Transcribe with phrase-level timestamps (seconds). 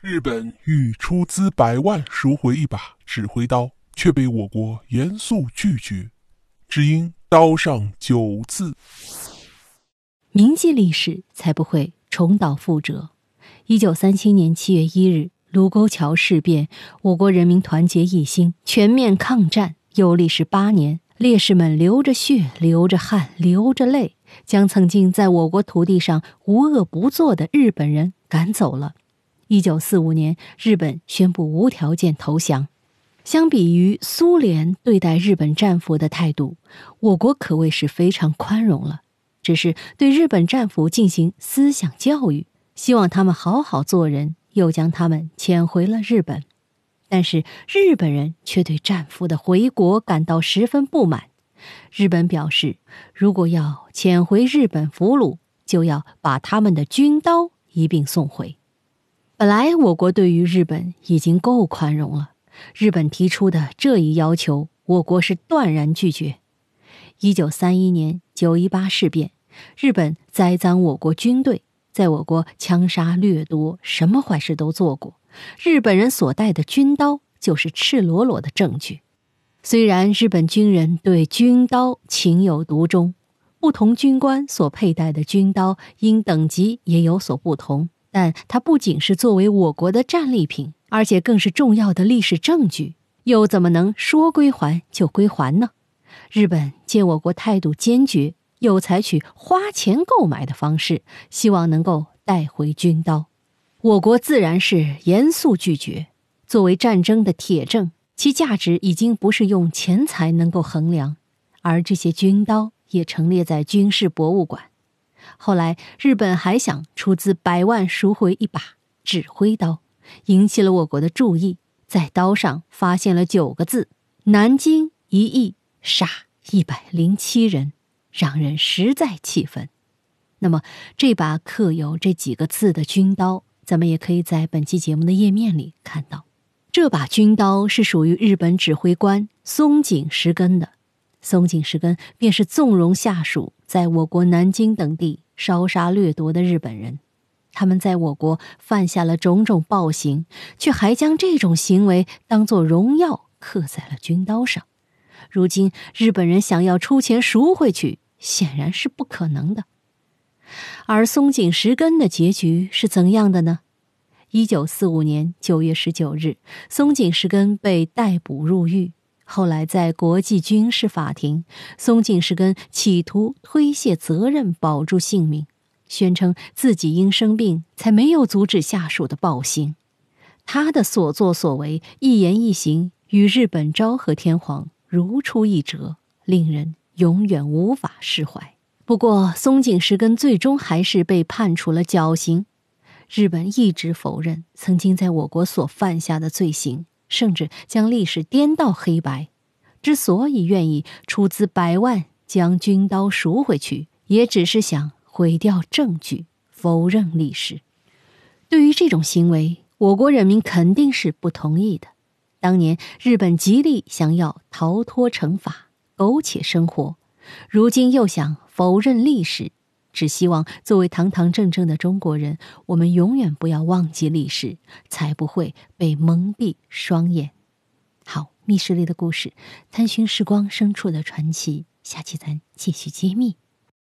[0.00, 6.10] 日本欲出资百万赎回一把指挥刀，却被我国严肃拒绝，
[6.68, 8.76] 只因刀上九字。
[10.30, 13.10] 铭记历史，才不会重蹈覆辙。
[13.66, 16.68] 一九三七年七月一日，卢沟桥事变，
[17.02, 21.00] 我国人民团结一心，全面抗战，又历时八年。
[21.16, 24.14] 烈士们流着血、流着汗、流着泪，
[24.46, 28.94] 将曾经在我国土地上无恶不作的日本人赶走了。
[29.48, 32.68] 一九四五年，日本宣布无条件投降。
[33.24, 36.56] 相比于苏联对待日本战俘的态度，
[37.00, 39.00] 我国可谓是非常宽容了。
[39.42, 46.44] 只是对日本战俘进行思想教育，希望他们好好做人，又将他们遣回了日本。
[47.08, 51.24] 但是日本人却对战俘的回国感到十分不满。
[51.90, 52.76] 日本表示，
[53.14, 58.57] 如果要遣回日本俘虏，就要把他们的军刀一并送回。
[59.38, 62.32] 本来我国对于日本已经够宽容了，
[62.74, 66.38] 日本提出的这一要求，我国是断然拒绝。
[67.20, 69.30] 一九三一年九一八事变，
[69.78, 75.14] 日本栽赃我国军队，在我国枪杀掠夺，什么坏事都做过。
[75.62, 79.02] 日本人所带的军刀就是赤裸裸的证据。
[79.62, 83.14] 虽然日本军人对军刀情有独钟，
[83.60, 95.70] 不同军官所佩戴的军刀因等级也有所不同，但它不仅是作为我国的战利品，而且更是重要的历史证据，又怎么能说归还就归还呢？
[96.32, 103.26] 日本见我国态度坚决，又采取花钱购买的方式，希望能够带回军刀。
[103.82, 106.08] 我国自然是严肃拒绝。
[106.44, 111.14] 作为战争的铁证，其价值已经不是用钱财能够衡量。
[111.62, 114.67] 而这些军刀也陈列在军事博物馆。
[115.36, 118.60] 后来，日本还想出资百万赎回一把
[119.04, 119.80] 指挥刀，
[120.26, 121.58] 引起了我国的注意。
[121.86, 123.88] 在刀上发现了九个字
[124.24, 126.08] ：“南京一役杀
[126.50, 127.72] 一百零七人”，
[128.12, 129.68] 让人实在气愤。
[130.40, 130.62] 那么，
[130.96, 133.44] 这把刻有这几个字的军刀。
[133.64, 136.24] 咱们也可以在本期节目的页面里看到，
[136.72, 140.70] 这把军刀是属于日本指挥官松井石根的。
[141.20, 147.00] 松井石根便是纵容下属在我国南京等地烧杀掠夺的日本人，
[147.52, 154.64] 他们在我国犯下了种种暴行，却还将这种行为当作荣耀刻在了军刀上。
[155.30, 159.64] 如今日本人想要出钱赎回去，显然是不可能的。
[160.86, 163.60] 而松井石根的结局是怎样的呢？
[164.30, 166.36] 一九四五年九月十九日，
[166.68, 168.92] 松井石根被逮捕入狱。
[169.30, 171.44] 后来在国际军事法庭，
[171.76, 175.46] 松井石根企图推卸责任，保住性命，
[175.86, 179.76] 宣称自己因生病才没有阻止下属的暴行。
[180.46, 188.54] 他的所作所为、一言一行，与日本昭和天皇如出一辙，令人永远无法释怀。
[188.86, 192.46] 不过，松井石根最终还是被判处了绞刑。
[193.10, 199.28] 日本一直否认曾经在我国所犯下的罪行，甚至将历史颠倒黑白。
[199.82, 207.60] 之所以愿意出资百万将军刀赎回去，也只是想毁掉证据，否认历史。
[208.48, 211.88] 对于这种行为，我国人民肯定是不同意的。
[212.40, 216.96] 当年日本极力想要逃脱惩罚，苟且生活，
[217.48, 218.36] 如今又想。
[218.58, 219.52] 否认历史，
[219.98, 224.56] 只希望作为堂堂正正的中国人，我们永远不要忘记历史，
[224.88, 227.32] 才不会被蒙蔽双眼。
[228.04, 229.32] 好，密室里的故事，
[229.72, 233.38] 探寻时光深处的传奇，下期咱继续揭秘。